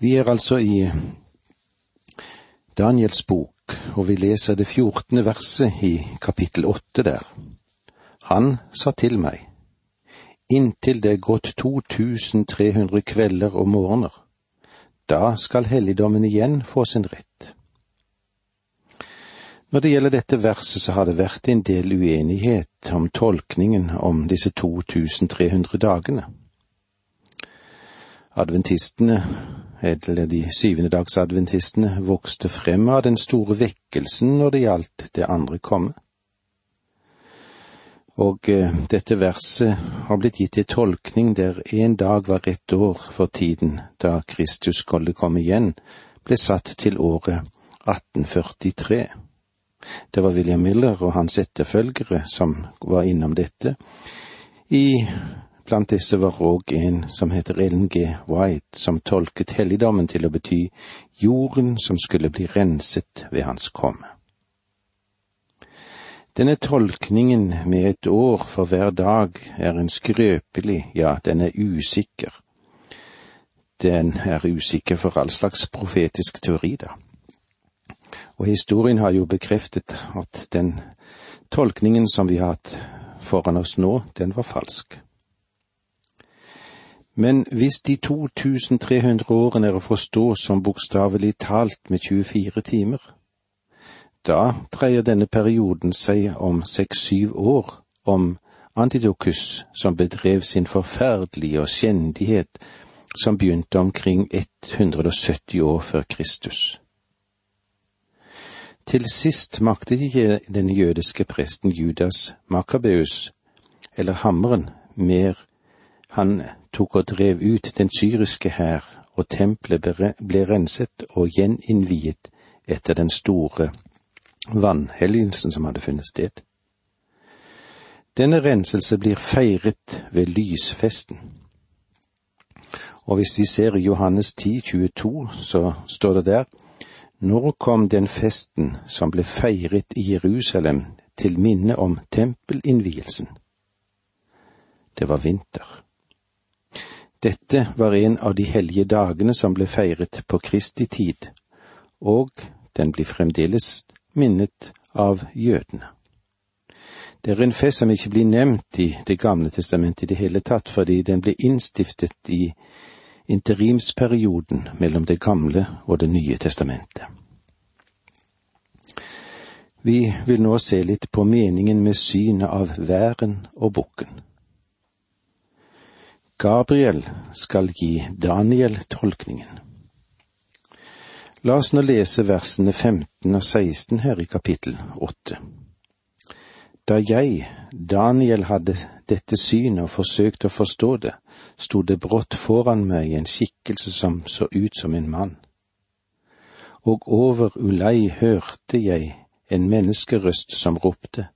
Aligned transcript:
Vi 0.00 0.14
er 0.14 0.28
altså 0.30 0.56
i 0.56 0.90
Daniels 2.78 3.22
bok, 3.26 3.74
og 3.96 4.08
vi 4.08 4.14
leser 4.14 4.54
det 4.54 4.68
fjortende 4.70 5.24
verset 5.26 5.82
i 5.82 5.96
kapittel 6.22 6.68
åtte 6.70 7.02
der. 7.02 7.24
Han 8.30 8.56
sa 8.70 8.92
til 8.94 9.18
meg, 9.18 9.42
inntil 10.54 11.02
det 11.02 11.16
er 11.16 11.24
gått 11.26 11.50
2300 11.58 13.02
kvelder 13.02 13.58
og 13.58 13.68
morgener, 13.68 14.14
da 15.10 15.34
skal 15.34 15.66
helligdommen 15.66 16.24
igjen 16.24 16.60
få 16.62 16.84
sin 16.86 17.08
rett. 17.10 17.54
Når 19.70 19.80
det 19.80 19.90
gjelder 19.90 20.14
dette 20.14 20.42
verset, 20.42 20.82
så 20.82 20.92
har 20.92 21.10
det 21.10 21.18
vært 21.18 21.48
en 21.50 21.66
del 21.66 21.90
uenighet 21.92 22.94
om 22.94 23.10
tolkningen 23.10 23.90
om 23.98 24.28
disse 24.30 24.54
2300 24.54 25.78
dagene. 25.82 26.28
Adventistene 28.38 29.24
eller 29.80 30.26
de 30.26 30.42
syvendedagsadventistene, 30.58 31.98
vokste 32.00 32.48
frem 32.48 32.88
av 32.88 33.02
den 33.02 33.16
store 33.16 33.58
vekkelsen 33.58 34.38
når 34.38 34.50
det 34.50 34.62
gjaldt 34.64 35.08
det 35.14 35.26
andre 35.28 35.58
komme. 35.58 35.94
Og 38.18 38.48
eh, 38.50 38.74
dette 38.90 39.14
verset 39.20 39.78
har 40.08 40.18
blitt 40.18 40.40
gitt 40.42 40.58
i 40.58 40.66
tolkning 40.66 41.36
der 41.38 41.60
en 41.70 41.94
dag 41.96 42.26
var 42.26 42.48
ett 42.50 42.72
år 42.72 42.98
for 43.14 43.30
tiden 43.30 43.78
da 44.02 44.18
Kristus 44.26 44.82
skulle 44.82 45.14
komme 45.14 45.40
igjen, 45.40 45.74
ble 46.26 46.36
satt 46.36 46.74
til 46.78 46.98
året 46.98 47.46
1843. 47.86 49.06
Det 50.10 50.22
var 50.22 50.34
William 50.34 50.62
Miller 50.66 50.98
og 51.02 51.14
hans 51.14 51.38
etterfølgere 51.38 52.24
som 52.26 52.56
var 52.82 53.06
innom 53.06 53.36
dette 53.38 53.76
i 54.74 55.06
Blant 55.68 55.90
disse 55.92 56.16
var 56.16 56.38
òg 56.40 56.72
en 56.72 57.02
som 57.12 57.28
heter 57.28 57.58
Ellen 57.60 57.90
G. 57.92 58.06
White, 58.24 58.78
som 58.80 59.02
tolket 59.04 59.50
helligdommen 59.58 60.06
til 60.08 60.24
å 60.24 60.30
bety 60.32 60.62
jorden 61.20 61.74
som 61.76 61.98
skulle 62.00 62.30
bli 62.32 62.46
renset 62.54 63.26
ved 63.28 63.44
hans 63.44 63.66
komme. 63.76 64.14
Denne 66.32 66.54
tolkningen 66.56 67.50
med 67.68 67.84
et 67.84 68.08
år 68.08 68.46
for 68.48 68.64
hver 68.64 68.94
dag 68.96 69.36
er 69.58 69.76
en 69.76 69.90
skrøpelig, 69.92 70.86
ja, 70.94 71.18
den 71.24 71.42
er 71.44 71.52
usikker. 71.52 72.32
Den 73.82 74.14
er 74.24 74.46
usikker 74.48 74.96
for 74.96 75.18
all 75.20 75.28
slags 75.28 75.66
profetisk 75.68 76.40
teori, 76.40 76.78
da. 76.80 76.94
Og 78.38 78.46
historien 78.46 79.02
har 79.04 79.12
jo 79.12 79.26
bekreftet 79.28 79.98
at 80.16 80.46
den 80.52 80.78
tolkningen 81.52 82.08
som 82.08 82.28
vi 82.32 82.40
har 82.40 82.56
hatt 82.56 82.80
foran 83.20 83.60
oss 83.60 83.76
nå, 83.76 84.00
den 84.16 84.32
var 84.36 84.48
falsk. 84.48 85.02
Men 87.20 87.46
hvis 87.50 87.80
de 87.86 87.96
2300 87.96 89.34
årene 89.34 89.66
er 89.66 89.74
å 89.74 89.82
forstå 89.82 90.36
som 90.38 90.60
bokstavelig 90.62 91.32
talt 91.42 91.90
med 91.90 92.04
24 92.06 92.62
timer, 92.62 93.00
da 94.22 94.52
dreier 94.70 95.02
denne 95.02 95.26
perioden 95.26 95.90
seg 95.92 96.36
om 96.36 96.60
seks–syv 96.62 97.32
år, 97.34 97.72
om 98.06 98.36
Antidokus 98.78 99.64
som 99.74 99.96
bedrev 99.98 100.44
sin 100.46 100.66
forferdelige 100.70 101.60
og 101.60 101.68
skjendighet 101.68 102.60
som 103.18 103.38
begynte 103.38 103.82
omkring 103.82 104.28
170 104.30 105.60
år 105.60 105.80
før 105.80 106.06
Kristus. 106.06 106.78
Til 108.86 109.10
sist 109.10 109.60
maktet 109.60 110.00
ikke 110.06 110.38
den 110.54 110.70
jødiske 110.70 111.24
presten 111.24 111.74
Judas 111.74 112.36
Makabeus, 112.46 113.32
eller 113.96 114.12
hammeren, 114.12 114.70
mer 114.94 115.34
han 116.10 116.42
tok 116.72 116.96
og 116.96 117.08
drev 117.08 117.38
ut 117.42 117.72
den 117.78 117.90
syriske 117.98 118.50
hær, 118.50 118.84
og 119.14 119.28
tempelet 119.28 120.14
ble 120.28 120.44
renset 120.46 121.06
og 121.10 121.28
gjeninnviet 121.34 122.30
etter 122.68 122.94
den 122.94 123.10
store 123.10 123.70
vannhelligelsen 124.52 125.52
som 125.52 125.64
hadde 125.64 125.80
funnet 125.80 126.06
sted. 126.06 126.30
Denne 128.16 128.40
renselse 128.44 128.98
blir 128.98 129.16
feiret 129.16 130.04
ved 130.12 130.26
lysfesten. 130.26 131.18
Og 133.04 133.16
hvis 133.16 133.38
vi 133.38 133.46
ser 133.46 133.74
i 133.74 133.80
Johannes 133.80 134.32
10, 134.32 134.60
22, 134.60 135.28
så 135.32 135.72
står 135.86 136.14
det 136.14 136.26
der, 136.26 136.44
Nå 137.20 137.50
kom 137.58 137.88
den 137.88 138.08
festen 138.08 138.76
som 138.86 139.10
ble 139.10 139.24
feiret 139.24 139.96
i 139.96 140.12
Jerusalem 140.12 140.84
til 141.16 141.40
minne 141.40 141.76
om 141.76 141.98
tempelinnvielsen. 142.10 143.28
Det 144.98 145.08
var 145.08 145.16
vinter. 145.16 145.77
Dette 147.22 147.66
var 147.76 147.94
en 147.94 148.18
av 148.18 148.34
de 148.34 148.42
hellige 148.42 148.84
dagene 148.84 149.34
som 149.34 149.54
ble 149.54 149.66
feiret 149.66 150.22
på 150.26 150.38
Kristi 150.38 150.86
tid, 150.86 151.30
og 152.00 152.30
den 152.76 152.92
blir 152.94 153.04
fremdeles 153.04 153.84
minnet 154.14 154.72
av 154.94 155.24
jødene. 155.34 155.90
Det 157.20 157.32
er 157.34 157.42
en 157.42 157.52
fest 157.52 157.82
som 157.82 157.90
ikke 157.90 158.10
blir 158.10 158.24
nevnt 158.24 158.78
i 158.78 158.96
Det 159.06 159.18
gamle 159.18 159.50
testamentet 159.50 160.02
i 160.02 160.06
det 160.06 160.16
hele 160.16 160.40
tatt, 160.40 160.68
fordi 160.68 161.02
den 161.02 161.20
ble 161.20 161.34
innstiftet 161.38 162.28
i 162.28 162.52
interimsperioden 163.26 164.68
mellom 164.78 165.04
Det 165.04 165.20
gamle 165.20 165.66
og 165.86 165.98
Det 166.00 166.08
nye 166.10 166.38
testamentet. 166.38 167.04
Vi 169.82 170.14
vil 170.26 170.42
nå 170.42 170.58
se 170.58 170.82
litt 170.82 171.10
på 171.10 171.24
meningen 171.24 171.82
med 171.82 171.94
synet 171.96 172.48
av 172.48 172.78
væren 172.78 173.46
og 173.56 173.72
bukken. 173.72 174.08
Gabriel 176.38 177.02
skal 177.32 177.66
gi 177.74 178.06
Daniel 178.14 178.76
tolkningen. 178.88 179.58
La 181.42 181.56
oss 181.58 181.72
nå 181.74 181.82
lese 181.82 182.22
versene 182.28 182.70
15 182.70 183.34
og 183.34 183.42
16 183.42 184.04
her 184.04 184.20
i 184.22 184.26
kapittel 184.30 184.76
8. 185.02 185.40
Da 186.86 187.00
jeg, 187.02 187.48
Daniel, 187.72 188.44
hadde 188.46 188.76
dette 189.10 189.34
synet 189.34 189.88
og 189.88 189.90
forsøkte 189.96 190.46
å 190.46 190.54
forstå 190.60 190.92
det, 191.08 191.16
sto 191.58 191.82
det 191.82 191.98
brått 192.06 192.38
foran 192.38 192.86
meg 192.86 193.18
en 193.18 193.26
skikkelse 193.26 193.96
som 193.98 194.22
så 194.30 194.46
ut 194.54 194.78
som 194.78 194.94
en 194.94 195.10
mann. 195.10 195.34
Og 196.86 197.10
over 197.18 197.58
Ulei 197.58 198.12
hørte 198.20 198.78
jeg 198.78 199.10
en 199.50 199.66
menneskerøst 199.74 200.54
som 200.54 200.78
ropte, 200.78 201.26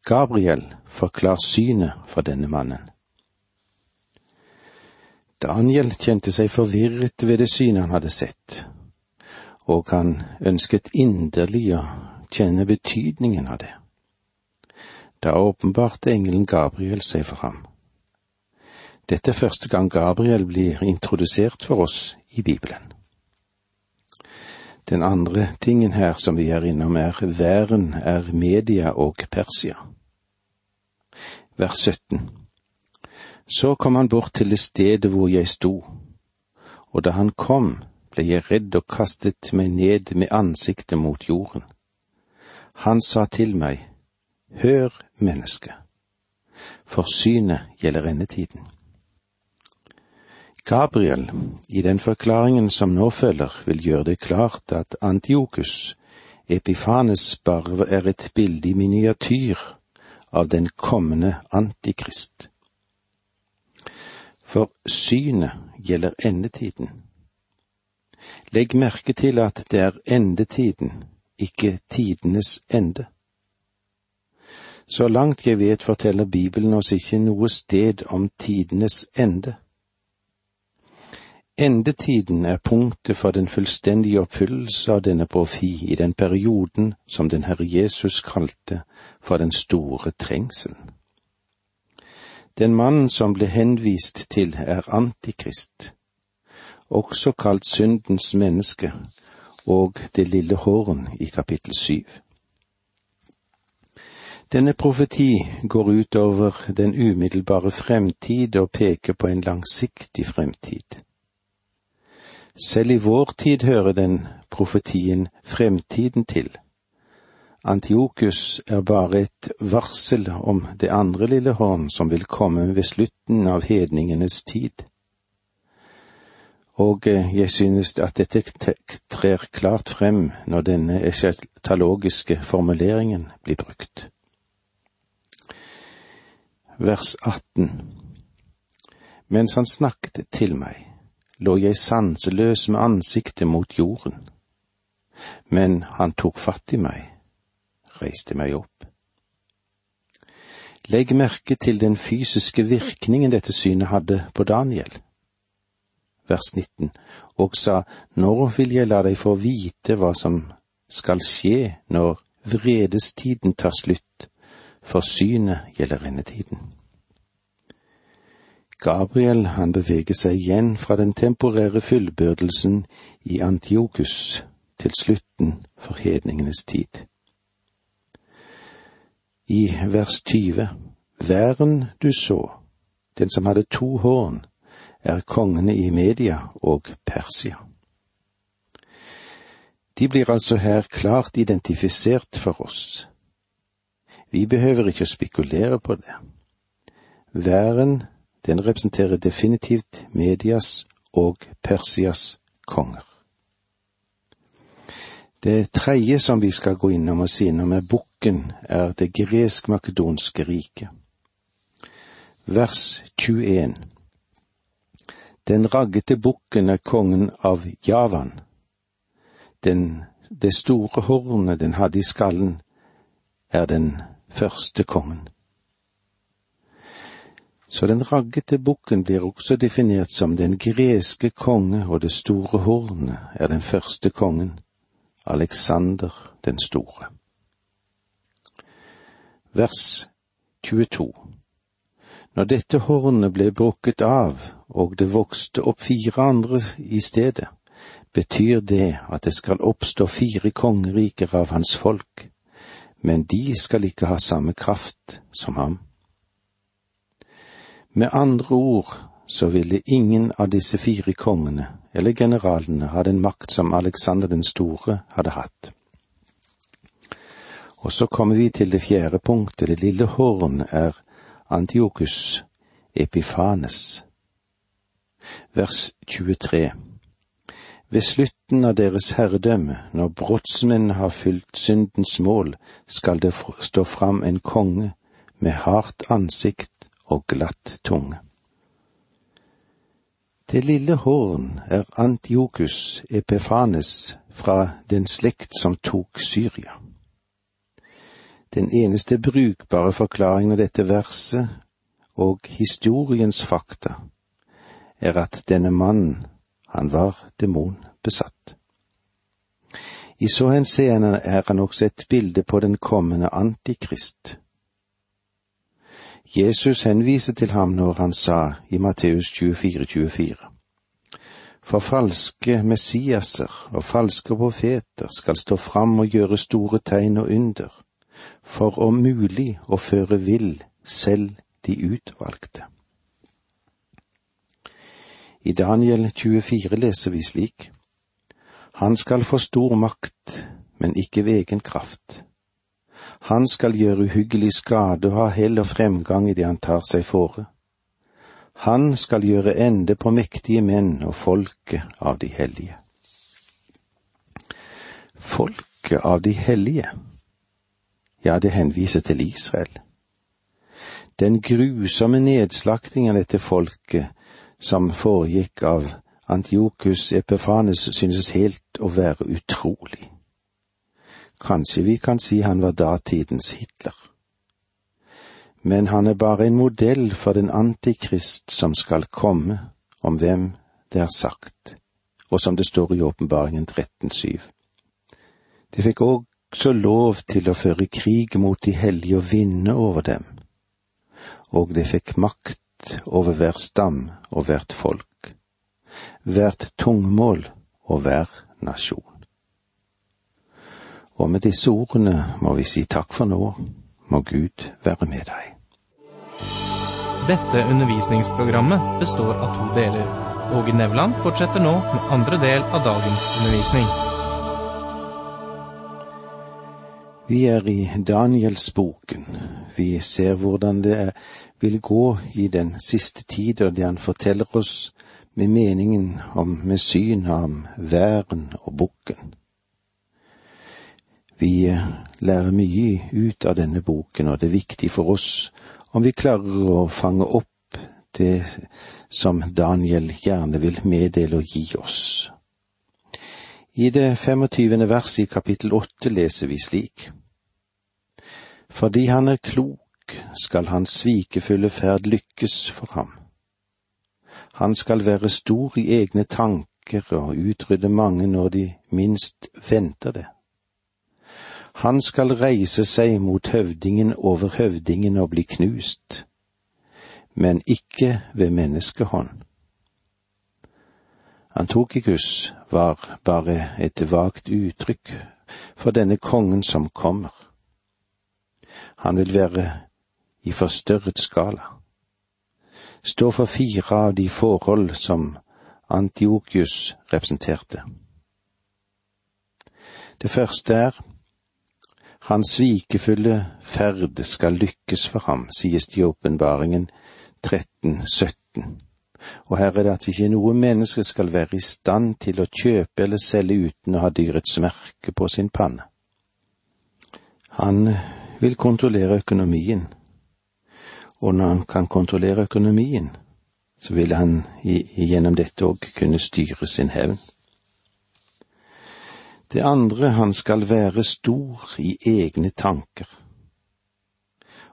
Gabriel, 0.00 0.64
forklar 0.88 1.36
synet 1.44 2.08
for 2.08 2.24
denne 2.24 2.48
mannen. 2.48 2.93
Daniel 5.44 5.90
kjente 6.00 6.32
seg 6.32 6.48
forvirret 6.48 7.20
ved 7.28 7.42
det 7.42 7.50
synet 7.52 7.84
han 7.84 7.92
hadde 7.92 8.10
sett, 8.12 8.62
og 9.68 9.90
han 9.92 10.14
ønsket 10.40 10.88
inderlig 10.96 11.66
å 11.76 11.82
kjenne 12.32 12.64
betydningen 12.64 13.50
av 13.52 13.58
det. 13.60 13.72
Da 15.20 15.34
åpenbarte 15.36 16.14
engelen 16.14 16.46
Gabriel 16.48 17.02
seg 17.04 17.26
for 17.28 17.44
ham. 17.44 17.58
Dette 19.04 19.34
er 19.34 19.36
første 19.36 19.68
gang 19.68 19.90
Gabriel 19.92 20.46
blir 20.48 20.80
introdusert 20.84 21.64
for 21.68 21.84
oss 21.84 22.14
i 22.38 22.42
Bibelen. 22.42 22.94
Den 24.88 25.04
andre 25.04 25.50
tingen 25.60 25.92
her 25.92 26.16
som 26.20 26.40
vi 26.40 26.48
er 26.52 26.64
innom, 26.64 26.96
er 26.96 27.20
væren 27.20 27.92
er 28.00 28.32
Media 28.32 28.94
og 28.96 29.26
Persia. 29.30 29.76
Vers 31.56 31.84
17. 31.84 32.43
Så 33.46 33.74
kom 33.74 33.94
han 33.94 34.08
bort 34.08 34.32
til 34.34 34.50
det 34.50 34.58
stedet 34.58 35.10
hvor 35.10 35.28
jeg 35.28 35.48
sto, 35.48 35.84
og 36.92 37.04
da 37.04 37.10
han 37.10 37.30
kom, 37.30 37.82
ble 38.14 38.24
jeg 38.24 38.44
redd 38.50 38.76
og 38.78 38.86
kastet 38.88 39.52
meg 39.52 39.72
ned 39.74 40.14
med 40.14 40.32
ansiktet 40.32 40.98
mot 40.98 41.28
jorden. 41.28 41.64
Han 42.86 43.02
sa 43.02 43.26
til 43.26 43.56
meg, 43.56 43.82
Hør, 44.54 44.94
menneske, 45.18 45.74
for 46.86 47.10
synet 47.10 47.74
gjelder 47.82 48.06
endetiden. 48.06 48.62
Gabriel, 50.64 51.26
i 51.68 51.82
den 51.82 51.98
forklaringen 51.98 52.70
som 52.70 52.94
nå 52.94 53.10
følger, 53.10 53.52
vil 53.66 53.82
gjøre 53.82 54.04
det 54.04 54.18
klart 54.20 54.72
at 54.72 54.96
Antiokus 55.02 55.96
Epifanes 56.48 57.36
barv, 57.44 57.80
er 57.80 58.08
et 58.08 58.30
bilde 58.34 58.68
i 58.68 58.74
miniatyr 58.74 59.58
av 60.32 60.48
den 60.48 60.68
kommende 60.76 61.34
Antikrist 61.52 62.48
for 64.54 64.70
synet 64.86 65.50
gjelder 65.84 66.12
endetiden. 66.24 66.88
Legg 68.52 68.74
merke 68.74 69.12
til 69.12 69.38
at 69.38 69.64
det 69.70 69.80
er 69.80 69.90
endetiden, 70.06 71.04
ikke 71.38 71.78
tidenes 71.90 72.60
ende. 72.74 73.06
Så 74.86 75.08
langt 75.08 75.46
jeg 75.46 75.58
vet, 75.58 75.82
forteller 75.82 76.24
Bibelen 76.24 76.72
oss 76.72 76.92
ikke 76.92 77.18
noe 77.18 77.48
sted 77.48 78.06
om 78.06 78.30
tidenes 78.38 79.06
ende. 79.18 79.56
Endetiden 81.58 82.44
er 82.44 82.62
punktet 82.64 83.16
for 83.16 83.30
den 83.30 83.48
fullstendige 83.48 84.20
oppfyllelse 84.20 84.92
av 84.92 85.02
denne 85.02 85.26
profi 85.26 85.74
i 85.90 85.94
den 85.98 86.14
perioden 86.14 86.94
som 87.08 87.28
den 87.28 87.44
Herre 87.44 87.66
Jesus 87.66 88.20
kalte 88.22 88.82
for 89.22 89.36
den 89.36 89.52
store 89.52 90.10
trengselen. 90.10 90.93
Den 92.58 92.74
mannen 92.74 93.08
som 93.08 93.32
ble 93.34 93.46
henvist 93.46 94.26
til, 94.30 94.54
er 94.58 94.86
Antikrist, 94.94 95.92
også 96.90 97.32
kalt 97.32 97.66
syndens 97.66 98.34
menneske, 98.34 98.92
og 99.66 99.98
det 100.16 100.28
lille 100.28 100.54
håren 100.54 101.08
i 101.20 101.24
kapittel 101.24 101.74
syv. 101.74 102.04
Denne 104.52 104.72
profeti 104.72 105.38
går 105.68 105.90
ut 105.90 106.16
over 106.16 106.72
den 106.76 106.94
umiddelbare 106.94 107.70
fremtid 107.70 108.56
og 108.56 108.70
peker 108.70 109.12
på 109.12 109.26
en 109.26 109.40
langsiktig 109.40 110.26
fremtid. 110.26 111.02
Selv 112.66 112.90
i 112.90 112.96
vår 112.96 113.34
tid 113.38 113.62
hører 113.62 113.92
den 113.92 114.26
profetien 114.50 115.28
fremtiden 115.44 116.24
til. 116.24 116.56
Antiokus 117.64 118.60
er 118.66 118.80
bare 118.80 119.20
et 119.24 119.52
varsel 119.60 120.28
om 120.30 120.66
det 120.80 120.90
andre 120.92 121.26
lille 121.26 121.52
horn 121.56 121.86
som 121.90 122.10
vil 122.10 122.26
komme 122.28 122.74
ved 122.76 122.82
slutten 122.84 123.46
av 123.48 123.64
hedningenes 123.64 124.42
tid. 124.44 124.84
Og 126.74 127.06
eh, 127.06 127.30
jeg 127.36 127.50
synes 127.50 127.94
at 127.98 128.18
dette 128.18 128.42
trer 129.10 129.46
klart 129.52 129.94
frem 129.96 130.32
når 130.46 130.60
denne 130.60 131.00
eschatologiske 131.08 132.40
formuleringen 132.42 133.30
blir 133.44 133.56
brukt. 133.56 134.08
Vers 136.78 137.16
18 137.22 137.70
Mens 139.28 139.54
han 139.54 139.66
snakket 139.66 140.26
til 140.32 140.52
meg, 140.56 140.84
lå 141.38 141.56
jeg 141.56 141.76
sanseløs 141.80 142.68
med 142.68 142.80
ansiktet 142.80 143.48
mot 143.48 143.78
jorden. 143.78 144.28
Men 145.48 145.82
han 145.96 146.12
tok 146.12 146.38
fatt 146.38 146.76
i 146.76 146.76
meg, 146.76 147.13
reiste 148.00 148.36
meg 148.38 148.54
opp. 148.56 148.88
Legg 150.92 151.14
merke 151.16 151.56
til 151.56 151.80
den 151.80 151.96
fysiske 151.96 152.62
virkningen 152.68 153.32
dette 153.32 153.52
synet 153.52 153.88
hadde 153.88 154.24
på 154.34 154.44
Daniel. 154.44 155.00
Vers 156.28 156.54
19, 156.56 156.90
og 157.36 157.56
sa, 157.56 157.82
Når 158.16 158.52
vil 158.56 158.72
jeg 158.72 158.88
la 158.88 159.02
deg 159.02 159.16
få 159.16 159.34
vite 159.34 159.96
hva 160.00 160.12
som 160.16 160.42
skal 160.88 161.20
skje 161.24 161.74
når 161.88 162.20
vredestiden 162.44 163.54
tar 163.54 163.72
slutt, 163.80 164.28
for 164.82 165.00
synet 165.00 165.72
gjelder 165.78 166.04
endetiden. 166.06 166.58
Gabriel 168.78 169.46
han 169.56 169.72
beveger 169.72 170.14
seg 170.14 170.36
igjen 170.36 170.76
fra 170.76 170.96
den 171.00 171.14
temporære 171.16 171.80
fullbyrdelsen 171.80 172.84
i 173.24 173.40
Antiokus 173.40 174.44
til 174.78 174.92
slutten 175.00 175.66
for 175.78 175.94
hedningenes 175.94 176.64
tid. 176.68 177.06
I 179.48 179.74
vers 179.86 180.22
20 180.22 180.68
Væren 181.28 181.84
du 182.02 182.12
så, 182.12 182.50
den 183.18 183.30
som 183.30 183.46
hadde 183.46 183.62
to 183.62 183.96
horn, 183.96 184.46
er 185.02 185.20
kongene 185.20 185.76
i 185.76 185.90
Media 185.90 186.38
og 186.54 186.82
Persia. 187.06 187.56
De 189.98 190.08
blir 190.08 190.30
altså 190.30 190.56
her 190.56 190.82
klart 190.90 191.36
identifisert 191.36 192.36
for 192.36 192.60
oss. 192.60 193.08
Vi 194.30 194.46
behøver 194.46 194.88
ikke 194.88 195.04
å 195.04 195.12
spekulere 195.12 195.78
på 195.78 195.94
det. 195.94 196.16
Væren 197.32 198.02
den 198.46 198.66
representerer 198.66 199.16
definitivt 199.16 200.06
Medias 200.12 200.86
og 201.12 201.36
Persias 201.62 202.40
konger. 202.66 203.04
Det 205.44 205.70
tredje 205.70 206.18
som 206.18 206.42
vi 206.42 206.50
skal 206.50 206.76
gå 206.76 206.90
innom 206.96 207.20
og 207.20 207.28
si 207.28 207.50
noe 207.52 207.68
med 207.68 207.88
bukken, 208.24 208.52
er 208.62 208.92
det 208.92 209.12
gresk-makedonske 209.12 210.44
riket. 210.44 210.88
Vers 212.46 213.02
21 213.18 213.74
Den 215.48 215.74
raggete 215.74 216.16
bukken 216.16 216.68
er 216.68 216.76
kongen 216.76 217.30
av 217.40 217.66
Javan. 217.86 218.40
Den, 219.64 220.04
det 220.30 220.54
store 220.54 221.02
hornet 221.02 221.60
den 221.60 221.74
hadde 221.74 221.98
i 221.98 222.02
skallen, 222.02 222.62
er 223.52 223.66
den 223.66 224.02
første 224.28 224.84
kongen. 224.84 225.28
Så 227.68 227.86
den 227.86 228.02
raggete 228.12 228.58
bukken 228.58 229.04
blir 229.04 229.24
også 229.24 229.56
definert 229.56 230.10
som 230.10 230.36
den 230.36 230.58
greske 230.58 231.30
konge, 231.30 231.86
og 231.86 232.00
det 232.00 232.12
store 232.12 232.58
hornet 232.58 233.18
er 233.34 233.48
den 233.48 233.60
første 233.60 234.10
kongen, 234.10 234.60
Alexander 235.26 236.36
den 236.44 236.58
store. 236.58 237.14
Vers 239.56 240.08
22 240.66 241.12
Når 242.34 242.44
dette 242.44 242.78
hornet 242.88 243.30
ble 243.36 243.52
brukket 243.54 244.02
av, 244.02 244.40
og 244.66 244.96
det 244.98 245.06
vokste 245.12 245.62
opp 245.62 245.78
fire 245.78 246.24
andre 246.24 246.58
i 246.78 246.98
stedet, 246.98 247.46
betyr 248.10 248.64
det 248.66 248.88
at 249.06 249.28
det 249.28 249.34
skal 249.36 249.62
oppstå 249.62 250.08
fire 250.10 250.50
kongeriker 250.50 251.36
av 251.38 251.54
hans 251.54 251.76
folk, 251.78 252.24
men 252.98 253.22
de 253.30 253.54
skal 253.54 253.86
ikke 253.86 254.10
ha 254.10 254.18
samme 254.18 254.56
kraft 254.58 255.20
som 255.30 255.54
ham. 255.54 255.78
Med 257.94 258.10
andre 258.10 258.58
ord 258.58 258.90
så 259.26 259.52
ville 259.54 259.84
ingen 259.86 260.32
av 260.38 260.50
disse 260.50 260.82
fire 260.82 261.14
kongene 261.14 261.68
eller 261.94 262.12
generalene 262.12 262.90
ha 262.90 263.06
den 263.06 263.22
makt 263.22 263.54
som 263.54 263.70
Alexander 263.74 264.26
den 264.26 264.42
store 264.42 265.04
hadde 265.14 265.38
hatt. 265.38 265.70
Og 267.84 267.92
så 267.92 268.06
kommer 268.06 268.36
vi 268.36 268.48
til 268.50 268.72
det 268.72 268.80
fjerde 268.80 269.18
punktet, 269.18 269.68
det 269.68 269.80
lille 269.80 270.04
horn 270.04 270.60
er 270.60 270.92
Antiokus 271.50 272.44
Epifanes. 272.94 274.06
Vers 275.52 275.92
23 276.06 276.70
Ved 277.90 278.00
slutten 278.00 278.64
av 278.64 278.74
deres 278.74 279.10
herredømme, 279.18 279.76
når 279.92 280.08
brottsmennene 280.08 280.94
har 280.94 281.08
fylt 281.08 281.56
syndens 281.56 282.20
mål, 282.20 282.56
skal 282.88 283.20
det 283.22 283.34
stå 283.60 283.84
fram 283.84 284.22
en 284.22 284.40
konge 284.40 284.92
med 285.38 285.52
hardt 285.52 286.08
ansikt 286.08 286.88
og 287.04 287.26
glatt 287.28 287.80
tunge. 287.84 288.16
Det 290.50 290.64
lille 290.64 290.94
horn 290.94 291.60
er 291.66 291.84
Antiokus 291.96 293.04
Epifanes 293.10 294.18
fra 294.30 294.68
den 294.90 295.06
slekt 295.06 295.52
som 295.60 295.76
tok 295.76 296.20
Syria. 296.20 296.83
Den 298.54 298.70
eneste 298.70 299.18
brukbare 299.18 299.92
forklaringen 299.92 300.52
av 300.52 300.58
dette 300.58 300.88
verset 300.88 301.48
og 302.14 302.46
historiens 302.46 303.42
fakta 303.44 303.96
er 305.00 305.18
at 305.18 305.42
denne 305.48 305.70
mannen, 305.70 306.26
han 306.68 306.92
var 306.92 307.18
demonbesatt. 307.40 308.54
I 310.18 310.28
så 310.30 310.48
henseende 310.50 311.20
er 311.24 311.42
han 311.46 311.58
også 311.58 311.84
et 311.84 312.06
bilde 312.08 312.42
på 312.42 312.60
den 312.60 312.76
kommende 312.76 313.28
antikrist, 313.32 314.38
Jesus 316.36 316.82
henviser 316.82 317.32
til 317.32 317.50
ham 317.50 317.68
når 317.68 317.92
han 317.92 318.12
sa 318.12 318.52
i 318.68 318.78
Matteus 318.78 319.28
24, 319.32 319.86
24. 319.86 320.36
For 321.62 321.78
falske 321.78 322.62
Messiaser 322.62 323.68
og 323.72 323.84
falske 323.84 324.36
profeter 324.36 325.08
skal 325.18 325.36
stå 325.36 325.56
fram 325.56 325.98
og 325.98 326.06
gjøre 326.06 326.38
store 326.38 326.78
tegn 326.78 327.16
og 327.16 327.28
under, 327.30 327.83
for 328.42 328.78
om 328.78 329.00
mulig 329.02 329.58
å 329.66 329.78
føre 329.80 330.18
vill 330.20 330.62
selv 330.84 331.40
de 331.66 331.76
utvalgte. 331.76 332.66
I 335.44 335.52
Daniel 335.52 336.10
24 336.10 336.76
leser 336.76 337.10
vi 337.10 337.22
slik. 337.22 337.70
Han 338.80 338.96
skal 338.96 339.24
få 339.24 339.38
stor 339.38 339.74
makt, 339.76 340.44
men 340.78 340.96
ikke 340.96 341.24
ved 341.24 341.44
egen 341.44 341.60
kraft. 341.60 342.24
Han 343.28 343.48
skal 343.48 343.76
gjøre 343.76 344.08
uhyggelig 344.08 344.52
skade 344.52 345.08
og 345.08 345.18
ha 345.18 345.28
hell 345.32 345.60
og 345.60 345.66
fremgang 345.66 346.30
i 346.30 346.34
det 346.34 346.46
han 346.48 346.60
tar 346.60 346.80
seg 346.88 347.04
fore. 347.04 347.46
Han 348.64 348.96
skal 348.96 349.24
gjøre 349.24 349.56
ende 349.60 349.96
på 349.96 350.12
mektige 350.14 350.62
menn 350.62 351.02
og 351.04 351.14
folket 351.14 351.82
av 352.00 352.18
de 352.22 352.28
hellige. 352.32 352.76
Folket 355.18 356.00
av 356.04 356.22
de 356.22 356.32
hellige, 356.32 356.88
ja, 358.24 358.38
det 358.38 358.50
henviser 358.50 359.00
til 359.00 359.20
Israel. 359.20 359.80
Den 361.20 361.42
grusomme 361.42 362.20
nedslaktingen 362.20 363.14
av 363.14 363.20
dette 363.22 363.38
folket 363.38 364.10
som 364.58 364.90
foregikk 364.90 365.62
av 365.62 365.92
Antiokus 366.26 367.12
Epifanes, 367.12 367.88
synes 367.92 368.30
helt 368.32 368.80
å 368.80 368.88
være 368.88 369.26
utrolig. 369.28 370.08
Kanskje 371.40 371.82
vi 371.84 371.96
kan 372.00 372.18
si 372.18 372.40
han 372.40 372.62
var 372.62 372.72
datidens 372.72 373.52
Hitler. 373.58 373.94
Men 375.62 375.88
han 375.88 376.06
er 376.06 376.14
bare 376.14 376.46
en 376.46 376.56
modell 376.56 377.12
for 377.14 377.32
den 377.32 377.50
antikrist 377.50 378.50
som 378.50 378.74
skal 378.74 379.04
komme, 379.04 379.58
om 380.02 380.16
hvem 380.20 380.52
det 380.92 381.00
er 381.00 381.12
sagt, 381.16 381.76
og 382.30 382.40
som 382.40 382.56
det 382.56 382.66
står 382.66 382.94
i 382.94 383.00
Åpenbaringen 383.00 383.66
13.7. 383.70 384.40
De 385.76 385.82
fikk 385.82 386.00
også 386.54 386.70
lov 386.72 387.24
til 387.26 387.48
å 387.50 387.56
føre 387.58 387.88
krig 387.90 388.36
mot 388.38 388.58
de 388.62 388.76
hellige 388.78 389.18
og 389.18 389.26
vinne 389.32 389.74
over 389.74 390.04
dem, 390.06 390.22
og 391.50 391.74
de 391.74 391.82
fikk 391.82 392.14
makt 392.14 393.00
over 393.06 393.34
hver 393.34 393.58
stam 393.58 394.04
og 394.30 394.46
hvert 394.46 394.72
folk. 394.72 395.10
hvert 396.24 396.72
tungmål 396.78 397.44
og 397.86 398.00
hver 398.02 398.30
nasjon. 398.60 399.26
Og 401.22 401.30
med 401.30 401.44
disse 401.46 401.70
ordene 401.70 402.34
må 402.42 402.54
vi 402.58 402.64
si 402.66 402.82
takk 402.90 403.12
for 403.14 403.30
nå, 403.30 403.52
må 404.10 404.20
Gud 404.26 404.66
være 404.82 405.06
med 405.06 405.30
deg. 405.30 405.52
Dette 407.28 407.62
undervisningsprogrammet 407.62 408.98
består 408.98 409.38
av 409.38 409.54
to 409.54 409.68
deler. 409.78 410.10
Åge 410.58 410.74
Nevland 410.74 411.14
fortsetter 411.22 411.62
nå 411.62 411.78
med 411.78 412.10
andre 412.10 412.40
del 412.42 412.66
av 412.66 412.82
dagens 412.82 413.30
undervisning. 413.38 414.13
Vi 417.28 417.44
er 417.46 417.68
i 417.68 417.88
Danielsboken. 418.06 419.26
Vi 419.76 420.00
ser 420.00 420.34
hvordan 420.34 420.82
det 420.82 421.12
vil 421.60 421.80
gå 421.80 422.18
i 422.34 422.48
den 422.48 422.74
siste 422.80 423.24
tid, 423.24 423.62
og 423.62 423.76
det 423.76 423.84
han 423.84 423.98
forteller 423.98 424.56
oss 424.56 424.92
med 425.34 425.48
meningen 425.48 426.20
om 426.34 426.60
med 426.64 426.78
synet 426.78 427.32
om 427.32 427.66
væren 427.78 428.52
og 428.60 428.76
bukken. 428.76 429.34
Vi 431.38 431.72
lærer 432.20 432.52
mye 432.52 433.00
ut 433.12 433.44
av 433.44 433.56
denne 433.56 433.80
boken, 433.82 434.28
og 434.28 434.40
det 434.40 434.46
er 434.46 434.58
viktig 434.60 434.90
for 434.90 435.16
oss 435.16 435.50
om 435.92 436.04
vi 436.04 436.12
klarer 436.12 436.68
å 436.76 436.86
fange 436.92 437.24
opp 437.24 437.80
det 438.18 438.44
som 439.08 439.40
Daniel 439.50 440.12
gjerne 440.12 440.60
vil 440.60 440.78
meddele 440.84 441.40
og 441.40 441.48
gi 441.48 441.64
oss. 441.78 442.33
I 443.76 443.90
det 443.90 444.18
25. 444.18 444.88
verset 444.88 445.22
i 445.22 445.26
kapittel 445.26 445.72
8 445.72 446.08
leser 446.08 446.46
vi 446.46 446.58
slik. 446.58 447.10
Fordi 448.70 449.06
han 449.06 449.28
er 449.28 449.36
klok, 449.36 450.14
skal 450.42 450.66
hans 450.66 450.90
svikefulle 450.90 451.70
ferd 451.70 452.06
lykkes 452.06 452.70
for 452.70 452.86
ham. 452.92 453.10
Han 454.54 454.74
skal 454.74 455.02
være 455.06 455.28
stor 455.28 455.78
i 455.78 455.88
egne 455.96 456.24
tanker 456.24 457.02
og 457.10 457.34
utrydde 457.34 457.88
mange 457.88 458.26
når 458.26 458.48
de 458.48 458.72
minst 458.90 459.48
venter 459.70 460.12
det. 460.12 460.26
Han 461.74 462.02
skal 462.02 462.30
reise 462.38 462.84
seg 462.84 463.18
mot 463.20 463.48
høvdingen 463.48 464.14
over 464.14 464.54
høvdingen 464.54 465.16
og 465.16 465.30
bli 465.30 465.42
knust, 465.42 466.26
men 467.34 467.62
ikke 467.66 468.20
ved 468.34 468.50
menneskehånd. 468.50 469.43
Antokikus 471.56 472.52
var 472.70 473.18
bare 473.24 473.70
et 473.78 474.10
vagt 474.10 474.48
uttrykk 474.48 475.12
for 475.76 475.90
denne 475.90 476.16
kongen 476.16 476.62
som 476.62 476.88
kommer. 476.88 477.30
Han 478.96 479.16
vil 479.16 479.34
være 479.34 479.80
i 480.42 480.52
forstørret 480.52 481.18
skala. 481.18 481.62
Stå 483.02 483.30
for 483.30 483.44
fire 483.44 483.96
av 483.96 484.14
de 484.14 484.28
forhold 484.28 484.94
som 484.94 485.36
Antiokius 485.90 486.96
representerte. 487.12 487.82
Det 490.22 490.30
første 490.30 490.74
er 490.74 491.00
hans 492.20 492.48
svikefulle 492.56 493.46
ferd 493.60 494.22
skal 494.24 494.52
lykkes 494.52 495.08
for 495.08 495.18
ham, 495.18 495.48
sies 495.52 495.86
det 495.86 496.00
i 496.00 496.02
åpenbaringen 496.02 496.88
1317. 497.44 498.80
Og 499.46 499.58
her 499.58 499.72
er 499.72 499.82
det 499.82 499.92
at 499.92 500.08
ikke 500.08 500.28
noe 500.32 500.54
menneske 500.54 501.04
skal 501.04 501.32
være 501.32 501.58
i 501.58 501.64
stand 501.64 502.14
til 502.20 502.40
å 502.40 502.48
kjøpe 502.50 503.04
eller 503.04 503.22
selge 503.22 503.70
uten 503.70 503.96
å 503.96 504.04
ha 504.04 504.10
dyrets 504.10 504.58
merke 504.62 505.12
på 505.12 505.28
sin 505.28 505.48
panne. 505.48 505.86
Han 507.60 507.86
vil 508.40 508.56
kontrollere 508.56 509.20
økonomien, 509.22 509.86
og 511.22 511.34
når 511.34 511.48
han 511.48 511.62
kan 511.66 511.86
kontrollere 511.86 512.48
økonomien, 512.48 513.10
så 513.80 513.94
vil 513.94 514.14
han 514.14 514.42
gjennom 514.64 515.36
dette 515.38 515.64
òg 515.64 515.92
kunne 515.96 516.18
styre 516.18 516.66
sin 516.66 516.90
hevn. 516.90 517.18
Det 519.52 519.62
andre, 519.62 520.10
han 520.16 520.32
skal 520.34 520.66
være 520.68 521.04
stor 521.04 521.76
i 521.78 521.94
egne 522.02 522.50
tanker. 522.50 523.06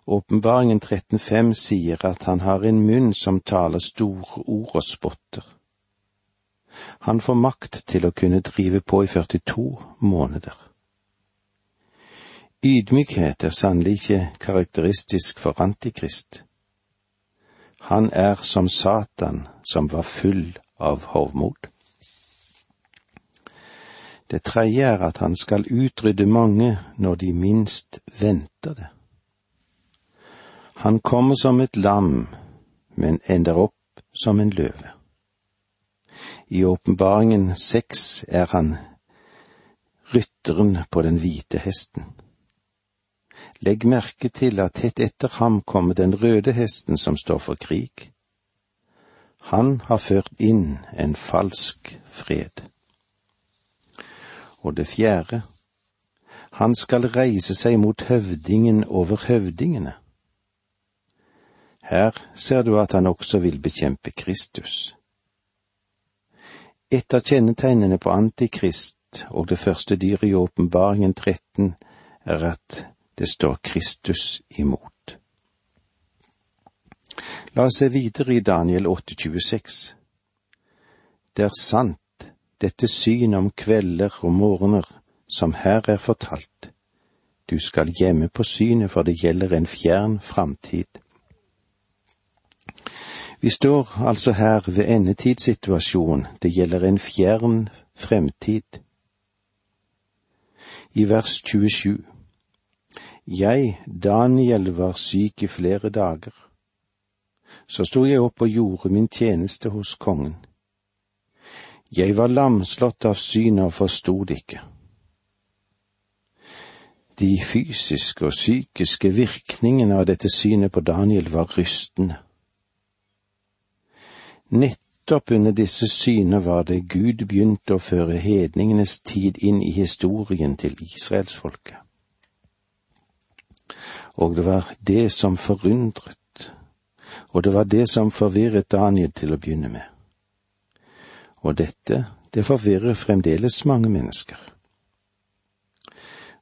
Åpenbaringen 0.05 0.79
13.5 0.79 1.53
sier 1.53 2.05
at 2.05 2.24
han 2.24 2.39
har 2.39 2.65
en 2.65 2.81
munn 2.86 3.13
som 3.13 3.39
taler 3.39 3.79
store 3.79 4.43
ord 4.46 4.75
og 4.75 4.84
spotter. 4.84 5.46
Han 7.05 7.22
får 7.22 7.38
makt 7.38 7.84
til 7.86 8.08
å 8.08 8.12
kunne 8.12 8.41
drive 8.41 8.81
på 8.81 9.03
i 9.03 9.08
42 9.08 9.65
måneder. 10.00 10.55
Ydmykhet 12.65 13.43
er 13.43 13.53
sannelig 13.58 13.93
ikke 14.00 14.22
karakteristisk 14.39 15.39
for 15.39 15.62
Antikrist. 15.62 16.43
Han 17.89 18.10
er 18.13 18.36
som 18.36 18.70
Satan, 18.70 19.48
som 19.63 19.89
var 19.91 20.05
full 20.05 20.60
av 20.77 21.05
hovmod. 21.13 21.70
Det 24.31 24.43
tredje 24.43 24.86
er 24.86 25.01
at 25.03 25.17
han 25.17 25.36
skal 25.36 25.65
utrydde 25.67 26.25
mange 26.25 26.77
når 26.98 27.15
de 27.15 27.34
minst 27.34 28.00
venter 28.20 28.74
det. 28.74 28.89
Han 30.81 31.00
kommer 31.00 31.35
som 31.35 31.59
et 31.59 31.77
lam, 31.77 32.27
men 32.95 33.19
ender 33.25 33.53
opp 33.53 34.01
som 34.23 34.39
en 34.39 34.50
løve. 34.50 34.89
I 36.47 36.63
åpenbaringen 36.65 37.55
seks 37.55 38.25
er 38.27 38.47
han 38.50 38.71
rytteren 40.13 40.79
på 40.89 41.03
den 41.05 41.21
hvite 41.21 41.61
hesten. 41.61 42.07
Legg 43.61 43.85
merke 43.85 44.33
til 44.33 44.57
at 44.65 44.73
tett 44.81 45.03
etter 45.05 45.29
ham 45.38 45.61
kommer 45.61 45.93
den 45.93 46.17
røde 46.17 46.57
hesten 46.57 46.97
som 46.97 47.17
står 47.17 47.38
for 47.38 47.61
krig. 47.61 48.09
Han 49.53 49.81
har 49.85 50.01
ført 50.01 50.33
inn 50.39 50.79
en 50.97 51.13
falsk 51.13 51.93
fred. 52.09 52.65
Og 54.65 54.77
det 54.81 54.89
fjerde, 54.89 55.43
han 56.57 56.73
skal 56.75 57.05
reise 57.05 57.53
seg 57.53 57.77
mot 57.77 58.09
høvdingen 58.09 58.88
over 58.89 59.29
høvdingene. 59.29 60.00
Her 61.91 62.15
ser 62.36 62.62
du 62.63 62.79
at 62.79 62.93
han 62.95 63.07
også 63.07 63.39
vil 63.39 63.60
bekjempe 63.60 64.12
Kristus. 64.12 64.95
Et 66.91 67.13
av 67.13 67.19
kjennetegnene 67.27 67.98
på 68.00 68.12
Antikrist 68.12 69.25
og 69.29 69.50
det 69.50 69.57
første 69.60 69.98
dyret 70.00 70.29
i 70.29 70.33
åpenbaringen 70.33 71.13
13 71.13 71.74
er 72.24 72.45
at 72.53 72.86
det 73.19 73.27
står 73.27 73.60
Kristus 73.63 74.41
imot. 74.55 75.17
La 77.55 77.67
oss 77.67 77.81
se 77.83 77.91
videre 77.91 78.38
i 78.38 78.39
Daniel 78.39 78.88
8,26. 78.88 79.81
Det 81.36 81.43
er 81.43 81.60
sant, 81.60 82.31
dette 82.62 82.88
syn 82.88 83.36
om 83.36 83.51
kvelder 83.51 84.15
og 84.24 84.31
morgener 84.31 84.88
som 85.27 85.60
her 85.60 85.83
er 85.91 86.00
fortalt. 86.00 86.71
Du 87.51 87.60
skal 87.60 87.91
gjemme 87.91 88.29
på 88.29 88.43
synet, 88.48 88.91
for 88.91 89.03
det 89.03 89.19
gjelder 89.19 89.57
en 89.57 89.67
fjern 89.67 90.19
framtid. 90.19 91.00
Vi 93.41 93.50
står 93.50 94.07
altså 94.07 94.31
her 94.31 94.62
ved 94.67 94.86
endetidssituasjonen, 94.89 96.27
det 96.41 96.53
gjelder 96.53 96.86
en 96.86 97.00
fjern 97.00 97.69
fremtid. 97.95 98.81
I 100.93 101.10
vers 101.10 101.41
27 101.45 101.98
jeg, 103.27 103.79
Daniel, 104.03 104.71
var 104.71 104.93
syk 104.93 105.43
i 105.43 105.48
flere 105.48 105.89
dager. 105.89 106.33
Så 107.67 107.86
sto 107.86 108.05
jeg 108.05 108.19
opp 108.19 108.41
og 108.41 108.50
gjorde 108.50 108.89
min 108.89 109.07
tjeneste 109.07 109.69
hos 109.69 109.95
kongen. 109.95 110.36
Jeg 111.98 112.17
var 112.17 112.27
lamslått 112.27 113.05
av 113.05 113.15
synet 113.15 113.65
og 113.65 113.74
forsto 113.74 114.24
det 114.24 114.38
ikke. 114.41 114.62
De 117.19 117.38
fysiske 117.45 118.25
og 118.25 118.31
psykiske 118.31 119.13
virkningene 119.13 120.00
av 120.00 120.07
dette 120.10 120.31
synet 120.33 120.71
på 120.71 120.81
Daniel 120.81 121.29
var 121.31 121.51
rystende. 121.57 122.17
Nettopp 124.51 125.31
under 125.31 125.51
disse 125.51 125.88
syner 125.88 126.39
var 126.39 126.63
det 126.63 126.84
Gud 126.89 127.25
begynte 127.27 127.77
å 127.77 127.84
føre 127.84 128.20
hedningenes 128.20 129.00
tid 129.00 129.39
inn 129.39 129.62
i 129.63 129.72
historien 129.72 130.58
til 130.60 130.75
israelsfolket 130.84 131.79
og 134.22 134.36
det 134.36 134.46
var 134.46 134.74
det 134.88 135.12
som 135.12 135.38
forundret, 135.38 136.51
og 137.29 137.43
det 137.43 137.53
var 137.53 137.63
det 137.63 137.89
som 137.89 138.12
forvirret 138.12 138.72
Daniel 138.72 139.12
til 139.12 139.34
å 139.34 139.38
begynne 139.38 139.70
med. 139.70 139.88
Og 141.41 141.58
dette, 141.58 142.05
det 142.34 142.46
forvirrer 142.46 142.93
fremdeles 142.93 143.65
mange 143.65 143.89
mennesker. 143.89 144.38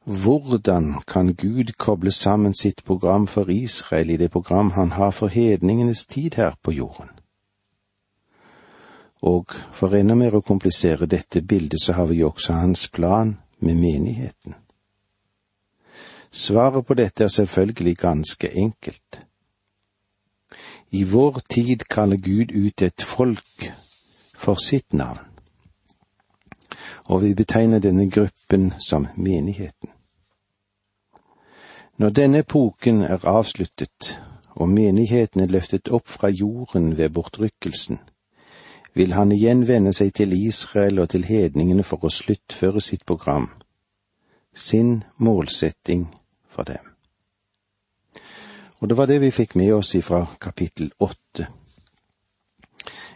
Hvordan 0.04 1.01
kan 1.08 1.36
Gud 1.36 1.75
koble 1.78 2.12
sammen 2.12 2.54
sitt 2.54 2.84
program 2.84 3.28
for 3.28 3.50
Israel 3.50 4.10
i 4.10 4.18
det 4.18 4.32
program 4.32 4.72
han 4.72 4.92
har 4.92 5.12
for 5.12 5.28
hedningenes 5.28 6.08
tid 6.08 6.36
her 6.36 6.56
på 6.63 6.72
jorden? 6.72 7.19
Og 9.22 9.52
for 9.76 9.96
enda 9.96 10.16
mer 10.16 10.38
å 10.38 10.46
komplisere 10.46 11.08
dette 11.10 11.42
bildet, 11.42 11.82
så 11.82 11.94
har 11.94 12.08
vi 12.08 12.22
jo 12.22 12.30
også 12.30 12.54
hans 12.54 12.88
plan 12.88 13.38
med 13.60 13.76
menigheten. 13.76 14.56
Svaret 16.32 16.86
på 16.86 16.94
dette 16.94 17.24
er 17.24 17.28
selvfølgelig 17.28 17.98
ganske 17.98 18.52
enkelt. 18.56 19.22
I 20.92 21.04
vår 21.04 21.42
tid 21.50 21.84
kaller 21.90 22.18
Gud 22.18 22.52
ut 22.52 22.82
et 22.82 23.02
folk 23.02 23.72
for 24.36 24.56
sitt 24.56 24.94
navn. 24.94 25.26
Og 27.06 27.22
vi 27.22 27.34
betegner 27.34 27.80
denne 27.80 28.10
gruppen 28.10 28.74
som 28.80 29.08
menigheten. 29.16 29.90
Når 31.98 32.10
denne 32.10 32.40
epoken 32.40 33.02
er 33.02 33.26
avsluttet, 33.28 34.20
og 34.56 34.70
menigheten 34.70 35.42
er 35.42 35.52
løftet 35.52 35.90
opp 35.92 36.08
fra 36.08 36.30
jorden 36.30 36.98
ved 36.98 37.10
bortrykkelsen, 37.10 38.00
vil 39.00 39.13
han 39.13 39.32
igjen 39.32 39.62
vende 39.68 39.94
seg 39.96 40.10
til 40.18 40.34
Israel 40.36 41.00
og 41.00 41.13
til 41.13 41.24
hedningene 41.24 41.86
for 41.88 42.03
å 42.03 42.10
sluttføre 42.12 42.82
sitt 42.84 43.06
program, 43.08 43.46
sin 44.51 45.06
målsetting 45.24 46.10
for 46.51 46.68
dem. 46.68 46.84
Og 48.79 48.91
det 48.91 48.98
var 49.00 49.08
det 49.08 49.22
vi 49.24 49.32
fikk 49.32 49.56
med 49.56 49.72
oss 49.77 49.94
ifra 49.96 50.25
kapittel 50.41 50.91
åtte. 51.00 51.48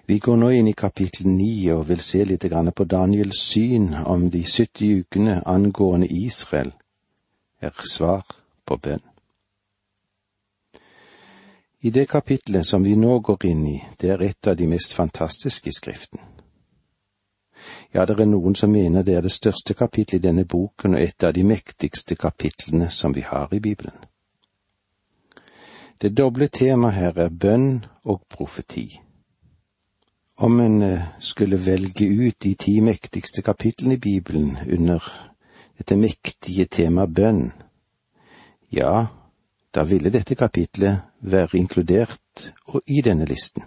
Vi 0.07 0.21
går 0.23 0.39
nå 0.39 0.53
inn 0.55 0.71
i 0.71 0.77
kapittel 0.85 1.27
ni 1.27 1.67
og 1.75 1.89
vil 1.91 1.99
se 1.99 2.23
litt 2.31 2.47
på 2.47 2.87
Daniels 2.87 3.43
syn 3.51 3.91
om 4.05 4.29
de 4.31 4.43
70 4.43 5.03
ukene 5.03 5.41
angående 5.45 6.07
Israel, 6.07 6.71
er 7.59 7.75
svar 7.83 8.23
på 8.65 8.77
bønn. 8.77 9.12
I 11.85 11.89
det 11.89 12.05
kapitlet 12.05 12.65
som 12.65 12.83
vi 12.83 12.95
nå 12.95 13.17
går 13.19 13.45
inn 13.45 13.65
i, 13.67 13.79
det 13.99 14.13
er 14.13 14.21
et 14.23 14.47
av 14.47 14.55
de 14.55 14.67
mest 14.71 14.93
fantastiske 14.95 15.67
i 15.67 15.73
Skriften. 15.75 16.21
Ja, 17.91 18.05
det 18.05 18.15
er 18.23 18.29
noen 18.29 18.55
som 18.55 18.71
mener 18.71 19.03
det 19.03 19.17
er 19.17 19.25
det 19.25 19.33
største 19.35 19.75
kapittelet 19.75 20.21
i 20.21 20.27
denne 20.29 20.45
boken 20.47 20.95
og 20.95 21.03
et 21.03 21.27
av 21.27 21.35
de 21.35 21.43
mektigste 21.43 22.15
kapitlene 22.15 22.87
som 22.89 23.11
vi 23.11 23.25
har 23.27 23.51
i 23.51 23.59
Bibelen. 23.59 23.99
Det 25.99 26.15
doble 26.15 26.47
temaet 26.47 26.95
her 26.95 27.19
er 27.19 27.29
bønn 27.29 27.85
og 28.07 28.23
profeti. 28.31 28.87
Om 30.39 30.59
en 30.59 30.81
eh, 30.81 31.05
skulle 31.19 31.59
velge 31.65 32.07
ut 32.07 32.39
de 32.43 32.55
ti 32.55 32.79
mektigste 32.81 33.43
kapitlene 33.43 33.99
i 33.99 34.05
Bibelen 34.07 34.55
under 34.71 35.03
dette 35.77 35.99
mektige 35.99 36.65
temaet 36.65 37.11
bønn, 37.11 37.49
ja, 38.71 39.05
da 39.75 39.83
ville 39.83 40.09
dette 40.09 40.35
kapitlet 40.35 41.12
være 41.23 41.57
inkludert 41.57 42.53
i 42.87 43.01
denne 43.01 43.25
listen. 43.25 43.63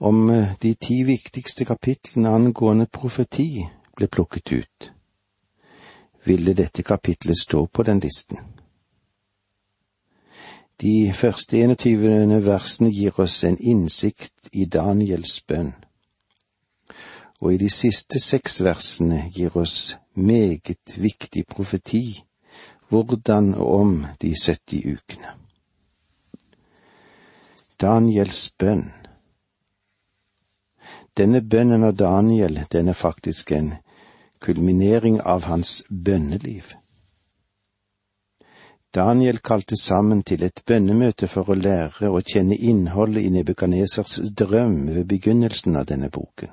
Om 0.00 0.30
eh, 0.30 0.48
de 0.62 0.74
ti 0.74 1.02
viktigste 1.02 1.64
kapitlene 1.64 2.28
angående 2.28 2.86
profeti 2.86 3.64
ble 3.96 4.08
plukket 4.08 4.52
ut, 4.52 4.92
ville 6.24 6.54
dette 6.54 6.82
kapitlet 6.82 7.38
stå 7.38 7.66
på 7.66 7.82
den 7.82 8.00
listen. 8.00 8.38
De 10.80 11.12
første 11.16 11.56
21 11.56 12.44
versene 12.44 12.90
gir 12.92 13.20
oss 13.20 13.44
en 13.44 13.56
innsikt 13.60 14.50
i 14.52 14.66
Daniels 14.68 15.40
bønn, 15.48 15.72
og 17.40 17.54
i 17.54 17.60
de 17.60 17.70
siste 17.72 18.20
seks 18.20 18.60
versene 18.64 19.22
gir 19.32 19.56
oss 19.56 19.96
meget 20.14 20.96
viktig 20.96 21.46
profeti 21.48 22.24
hvordan 22.88 23.54
og 23.54 23.74
om 23.80 24.06
de 24.22 24.34
70 24.34 24.84
ukene. 24.96 25.34
Daniels 27.80 28.50
bønn. 28.58 28.92
Denne 31.16 31.40
bønnen 31.40 31.84
av 31.84 31.96
Daniel, 31.96 32.60
den 32.72 32.88
er 32.88 32.96
faktisk 32.96 33.52
en 33.52 33.74
kulminering 34.40 35.20
av 35.20 35.44
hans 35.44 35.82
bønneliv. 35.88 36.74
Daniel 38.94 39.38
kalte 39.44 39.76
sammen 39.76 40.22
til 40.22 40.44
et 40.44 40.62
bønnemøte 40.66 41.28
for 41.28 41.50
å 41.52 41.56
lære 41.56 42.08
å 42.08 42.22
kjenne 42.24 42.56
innholdet 42.56 43.26
i 43.26 43.32
Nebukadnesers 43.34 44.20
drøm 44.32 44.86
ved 44.94 45.04
begynnelsen 45.10 45.76
av 45.76 45.84
denne 45.90 46.08
boken. 46.08 46.48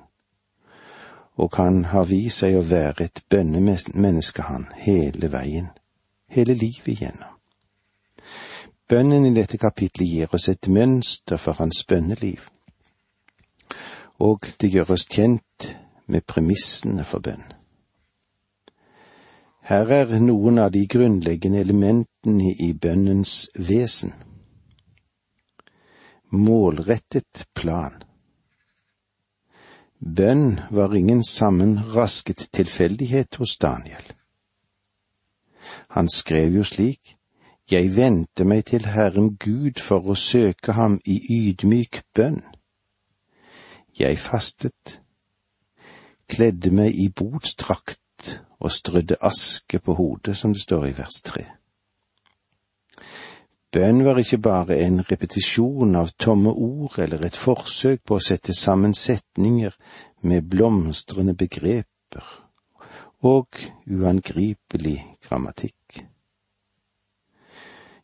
Og 1.39 1.55
han 1.55 1.85
har 1.93 2.09
vist 2.09 2.43
seg 2.43 2.57
å 2.59 2.65
være 2.67 3.07
et 3.07 3.23
bønnemenneske, 3.29 4.43
han, 4.43 4.67
hele 4.75 5.31
veien, 5.31 5.71
hele 6.35 6.55
livet 6.57 6.93
igjennom. 6.95 7.37
Bønnen 8.89 9.25
i 9.25 9.33
dette 9.33 9.57
kapitlet 9.57 10.09
gir 10.09 10.35
oss 10.35 10.49
et 10.51 10.67
mønster 10.67 11.39
for 11.39 11.57
hans 11.61 11.85
bønneliv, 11.87 12.49
og 14.19 14.45
det 14.61 14.69
gjør 14.73 14.93
oss 14.97 15.07
kjent 15.09 15.69
med 16.11 16.25
premissene 16.27 17.05
for 17.07 17.23
bønn. 17.23 17.45
Her 19.63 19.91
er 19.95 20.17
noen 20.19 20.59
av 20.59 20.73
de 20.75 20.83
grunnleggende 20.91 21.61
elementene 21.63 22.51
i 22.59 22.73
bønnens 22.75 23.47
vesen. 23.55 24.11
Målrettet 26.35 27.45
plan. 27.55 27.95
Bønn 30.03 30.59
var 30.75 30.95
ingen 30.99 31.23
sammenrasket 31.23 32.49
tilfeldighet 32.51 33.39
hos 33.39 33.55
Daniel. 33.57 34.03
Han 35.89 36.09
skrev 36.09 36.55
jo 36.55 36.63
slik, 36.63 37.17
Jeg 37.71 37.95
vendte 37.95 38.43
meg 38.43 38.65
til 38.65 38.85
Herren 38.85 39.37
Gud 39.39 39.79
for 39.79 40.03
å 40.11 40.15
søke 40.19 40.75
ham 40.75 40.97
i 41.07 41.15
ydmyk 41.31 42.01
bønn. 42.15 42.41
Jeg 43.99 44.19
fastet, 44.19 44.99
kledde 46.27 46.73
meg 46.75 46.91
i 46.91 47.07
botsdrakt 47.09 48.33
og 48.59 48.71
strødde 48.71 49.15
aske 49.21 49.79
på 49.79 49.95
hodet, 49.95 50.37
som 50.37 50.53
det 50.53 50.61
står 50.61 50.85
i 50.89 50.97
vers 50.97 51.21
tre. 51.23 51.45
Bønn 53.71 54.03
var 54.05 54.19
ikke 54.19 54.37
bare 54.37 54.81
en 54.83 54.99
repetisjon 55.07 55.95
av 55.95 56.11
tomme 56.19 56.51
ord 56.51 56.99
eller 56.99 57.23
et 57.25 57.39
forsøk 57.39 58.03
på 58.05 58.19
å 58.19 58.21
sette 58.21 58.53
sammen 58.53 58.93
setninger 58.93 59.73
med 60.21 60.49
blomstrende 60.51 61.33
begreper 61.33 62.42
og 63.23 63.47
uangripelig 63.87 64.97
grammatikk. 65.23 66.03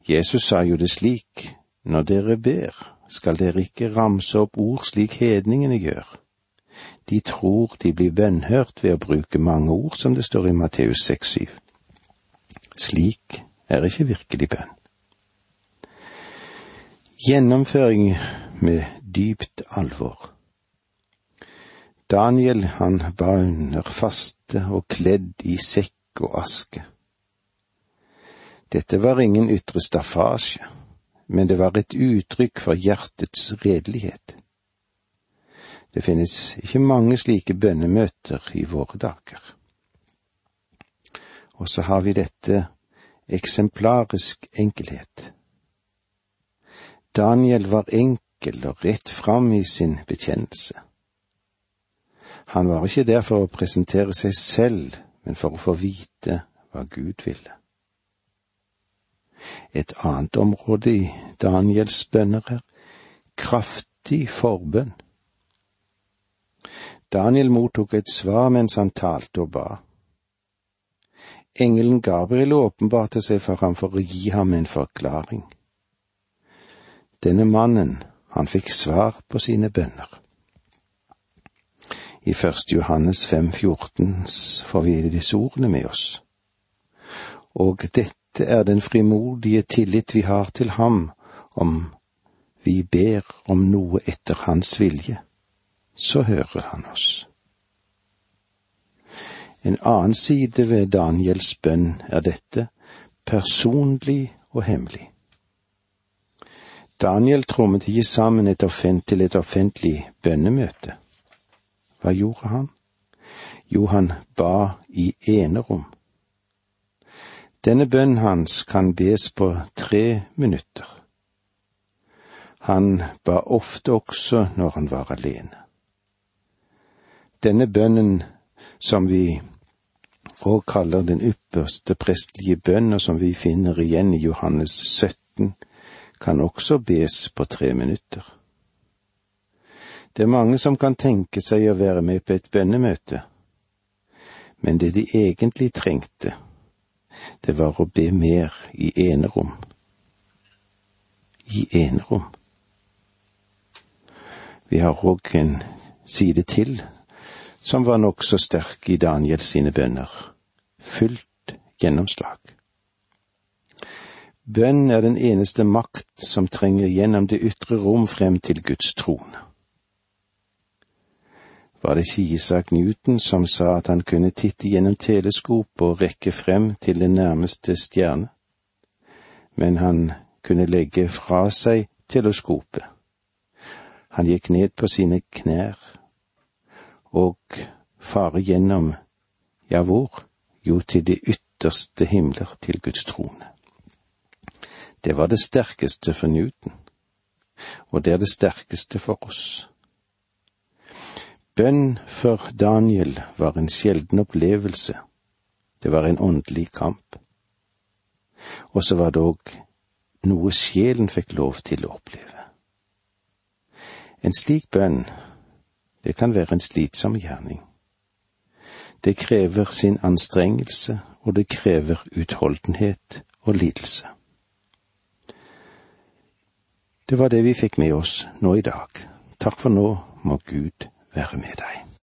Jesus 0.10 0.48
sa 0.48 0.64
jo 0.66 0.80
det 0.80 0.90
slik, 0.92 1.50
når 1.84 2.08
dere 2.08 2.38
ber, 2.38 2.74
skal 3.10 3.38
dere 3.40 3.66
ikke 3.68 3.92
ramse 3.96 4.40
opp 4.40 4.58
ord 4.58 4.88
slik 4.88 5.20
hedningene 5.22 5.78
gjør 5.82 6.18
de 7.10 7.20
tror 7.20 7.76
de 7.84 7.94
blir 7.94 8.12
bønnhørt 8.12 8.84
ved 8.84 8.96
å 8.96 9.02
bruke 9.02 9.42
mange 9.42 9.74
ord, 9.74 9.96
som 9.98 10.16
det 10.16 10.26
står 10.26 10.50
i 10.52 10.58
Matteus 10.58 11.04
6,7. 11.10 11.48
Slik 12.78 13.42
er 13.70 13.86
ikke 13.86 14.08
virkelig 14.14 14.50
bønn. 14.50 14.76
Gjennomføring 17.28 18.14
med 18.62 18.84
dypt 19.16 19.66
alvor. 19.70 20.30
Daniel 22.10 22.64
han 22.64 23.04
ba 23.18 23.36
under 23.38 23.86
faste 23.86 24.64
og 24.74 24.88
kledd 24.90 25.44
i 25.46 25.60
sekk 25.62 26.24
og 26.26 26.40
aske. 26.42 26.82
Dette 28.74 28.98
var 29.02 29.22
ingen 29.22 29.50
ytre 29.54 29.82
staffasje, 29.82 30.66
men 31.28 31.48
det 31.50 31.60
var 31.60 31.78
et 31.78 31.94
uttrykk 31.94 32.64
for 32.66 32.74
hjertets 32.74 33.52
redelighet. 33.62 34.36
Det 35.94 36.04
finnes 36.06 36.58
ikke 36.64 36.82
mange 36.82 37.18
slike 37.18 37.54
bønnemøter 37.54 38.52
i 38.58 38.66
våre 38.66 38.98
dager. 38.98 39.42
Og 41.62 41.70
så 41.70 41.86
har 41.86 42.02
vi 42.02 42.18
dette 42.18 42.66
eksemplarisk 43.30 44.50
enkelhet. 44.54 45.34
Daniel 47.16 47.70
var 47.70 47.90
enkel 47.94 48.66
og 48.66 48.86
rett 48.86 49.10
fram 49.10 49.54
i 49.54 49.64
sin 49.64 50.00
bekjennelse. 50.08 50.89
Han 52.50 52.70
var 52.70 52.86
ikke 52.86 53.06
der 53.06 53.22
for 53.22 53.46
å 53.46 53.52
presentere 53.52 54.14
seg 54.18 54.34
selv, 54.34 54.96
men 55.26 55.38
for 55.38 55.54
å 55.54 55.62
få 55.62 55.76
vite 55.78 56.40
hva 56.74 56.82
Gud 56.90 57.22
ville. 57.26 57.54
Et 59.74 59.94
annet 60.02 60.38
område 60.42 60.92
i 60.92 61.04
Daniels 61.42 62.02
bønner 62.10 62.48
er 62.50 62.64
kraftig 63.38 64.24
forbønn. 64.34 64.96
Daniel 67.14 67.52
mottok 67.54 67.94
et 67.98 68.10
svar 68.10 68.50
mens 68.54 68.80
han 68.82 68.92
talte 68.98 69.46
og 69.46 69.52
ba. 69.54 69.68
Engelen 71.60 72.02
Gabriel 72.02 72.54
åpenbarte 72.54 73.22
seg 73.26 73.42
for 73.46 73.62
ham 73.62 73.76
for 73.78 73.94
å 73.94 74.02
gi 74.02 74.30
ham 74.34 74.54
en 74.58 74.68
forklaring. 74.70 75.44
Denne 77.22 77.46
mannen, 77.46 77.98
han 78.34 78.48
fikk 78.48 78.72
svar 78.72 79.22
på 79.28 79.42
sine 79.44 79.70
bønner. 79.70 80.10
I 82.24 82.32
1. 82.32 82.72
Johannes 82.72 83.34
5,14 83.34 84.66
får 84.66 84.82
vi 84.82 85.10
disse 85.10 85.38
ordene 85.38 85.70
med 85.70 85.86
oss. 85.86 86.24
Og 87.56 87.86
dette 87.96 88.46
er 88.46 88.64
den 88.64 88.82
frimodige 88.82 89.62
tillit 89.62 90.16
vi 90.16 90.22
har 90.22 90.52
til 90.54 90.70
ham 90.70 91.12
om 91.56 91.94
vi 92.64 92.84
ber 92.84 93.26
om 93.46 93.66
noe 93.72 94.00
etter 94.06 94.36
hans 94.46 94.80
vilje 94.80 95.20
så 96.00 96.22
hører 96.22 96.62
han 96.62 96.86
oss. 96.92 97.28
En 99.62 99.78
annen 99.82 100.14
side 100.14 100.70
ved 100.70 100.88
Daniels 100.88 101.56
bønn 101.56 102.02
er 102.08 102.24
dette, 102.24 102.68
personlig 103.26 104.32
og 104.56 104.64
hemmelig. 104.64 105.10
Daniel 107.02 107.44
trommet 107.44 107.88
ikke 107.88 108.04
sammen 108.08 108.48
et 108.48 108.64
til 109.08 109.22
et 109.22 109.36
offentlig 109.36 110.10
bønnemøte. 110.24 110.96
Hva 112.02 112.14
gjorde 112.16 112.48
han? 112.48 112.70
Jo, 113.68 113.86
han 113.86 114.14
ba 114.36 114.80
i 114.90 115.14
enerom. 115.28 115.86
Denne 117.66 117.86
bønnen 117.86 118.18
hans 118.24 118.64
kan 118.64 118.94
bes 118.96 119.32
på 119.32 119.52
tre 119.76 120.22
minutter. 120.36 120.88
Han 122.60 123.04
ba 123.26 123.42
ofte 123.46 123.92
også 123.92 124.48
når 124.56 124.70
han 124.70 124.92
var 124.92 125.12
alene. 125.12 125.66
Denne 127.44 127.68
bønnen, 127.68 128.24
som 128.80 129.08
vi 129.08 129.40
òg 130.46 130.64
kaller 130.68 131.04
den 131.04 131.22
ypperste 131.22 131.96
prestelige 131.96 132.58
bønn, 132.58 132.94
og 132.94 133.02
som 133.02 133.20
vi 133.20 133.34
finner 133.34 133.80
igjen 133.80 134.14
i 134.14 134.24
Johannes 134.24 134.72
17, 134.72 135.54
kan 136.20 136.42
også 136.42 136.80
bes 136.80 137.30
på 137.36 137.46
tre 137.46 137.74
minutter. 137.74 138.39
Det 140.14 140.24
er 140.24 140.28
mange 140.28 140.58
som 140.58 140.78
kan 140.78 140.96
tenke 140.96 141.42
seg 141.42 141.70
å 141.70 141.78
være 141.80 142.02
med 142.02 142.26
på 142.26 142.34
et 142.34 142.52
bønnemøte, 142.52 143.22
men 144.62 144.78
det 144.78 144.92
de 144.96 145.06
egentlig 145.14 145.72
trengte, 145.74 146.34
det 147.46 147.56
var 147.58 147.80
å 147.80 147.86
be 147.86 148.10
mer 148.12 148.54
i 148.74 148.92
enerom. 149.10 149.54
I 151.56 151.68
enerom. 151.86 152.28
Vi 154.70 154.80
har 154.80 155.06
òg 155.06 155.34
en 155.34 155.56
side 156.06 156.44
til 156.44 156.82
som 157.64 157.84
var 157.84 157.98
nokså 157.98 158.38
sterk 158.38 158.90
i 158.90 158.98
Daniels 158.98 159.50
sine 159.50 159.72
bønner. 159.72 160.10
Fullt 160.80 161.56
gjennomslag. 161.82 162.38
Bønn 164.46 164.90
er 164.92 165.02
den 165.02 165.18
eneste 165.18 165.64
makt 165.64 166.24
som 166.26 166.48
trenger 166.48 166.88
gjennom 166.88 167.28
det 167.30 167.42
ytre 167.46 167.78
rom 167.78 168.08
frem 168.08 168.40
til 168.40 168.64
Guds 168.66 168.96
trone. 168.98 169.49
Var 171.84 171.94
det 171.94 172.08
ikke 172.08 172.34
Isak 172.34 172.72
Newton 172.72 173.20
som 173.20 173.48
sa 173.48 173.78
at 173.78 173.88
han 173.88 174.02
kunne 174.02 174.30
titte 174.30 174.70
gjennom 174.70 174.96
teleskop 174.96 175.82
og 175.82 176.02
rekke 176.02 176.32
frem 176.32 176.76
til 176.76 177.00
den 177.00 177.16
nærmeste 177.16 177.76
stjerne? 177.76 178.28
Men 179.56 179.78
han 179.78 180.12
kunne 180.44 180.66
legge 180.66 181.08
fra 181.08 181.50
seg 181.50 181.88
teleskopet. 182.10 182.84
Han 184.10 184.26
gikk 184.26 184.50
ned 184.50 184.70
på 184.76 184.88
sine 184.88 185.22
knær 185.32 185.78
og 187.12 187.38
fare 188.00 188.42
gjennom, 188.42 188.94
ja 189.72 189.82
hvor, 189.82 190.24
jo 190.66 190.82
til 190.82 191.08
de 191.08 191.16
ytterste 191.28 192.06
himler 192.06 192.58
til 192.62 192.82
Guds 192.82 193.06
trone. 193.06 193.46
Det 195.04 195.18
var 195.18 195.28
det 195.28 195.40
sterkeste 195.40 196.14
for 196.14 196.28
Newton, 196.28 196.74
og 197.90 198.06
det 198.06 198.14
er 198.14 198.18
det 198.18 198.32
sterkeste 198.32 199.00
for 199.00 199.18
oss. 199.22 199.70
Bønn 201.60 202.00
for 202.08 202.52
Daniel 202.60 203.20
var 203.38 203.58
en 203.58 203.70
sjelden 203.70 204.20
opplevelse, 204.20 204.94
det 205.84 205.92
var 205.92 206.06
en 206.08 206.20
åndelig 206.20 206.72
kamp. 206.72 207.16
Og 208.72 208.84
så 208.84 208.96
var 208.96 209.10
det 209.10 209.20
òg 209.20 209.52
noe 210.32 210.52
sjelen 210.56 211.10
fikk 211.12 211.34
lov 211.36 211.58
til 211.68 211.84
å 211.84 211.98
oppleve. 211.98 212.46
En 214.24 214.32
slik 214.38 214.70
bønn, 214.72 215.04
det 216.04 216.16
kan 216.16 216.32
være 216.34 216.56
en 216.56 216.64
slitsom 216.64 217.18
gjerning. 217.20 217.60
Det 219.04 219.18
krever 219.18 219.68
sin 219.76 219.98
anstrengelse, 220.04 220.96
og 221.28 221.36
det 221.36 221.50
krever 221.52 222.06
utholdenhet 222.16 223.20
og 223.42 223.56
lidelse. 223.56 224.08
Det 227.10 227.20
var 227.20 227.28
det 227.36 227.44
vi 227.44 227.54
fikk 227.54 227.78
med 227.84 227.92
oss 228.00 228.24
nå 228.40 228.56
i 228.56 228.64
dag. 228.64 229.04
Takk 229.40 229.60
for 229.60 229.76
nå 229.76 229.90
må 230.24 230.40
Gud 230.48 230.88
være 231.14 231.38
med 231.38 231.56
deg. 231.58 231.89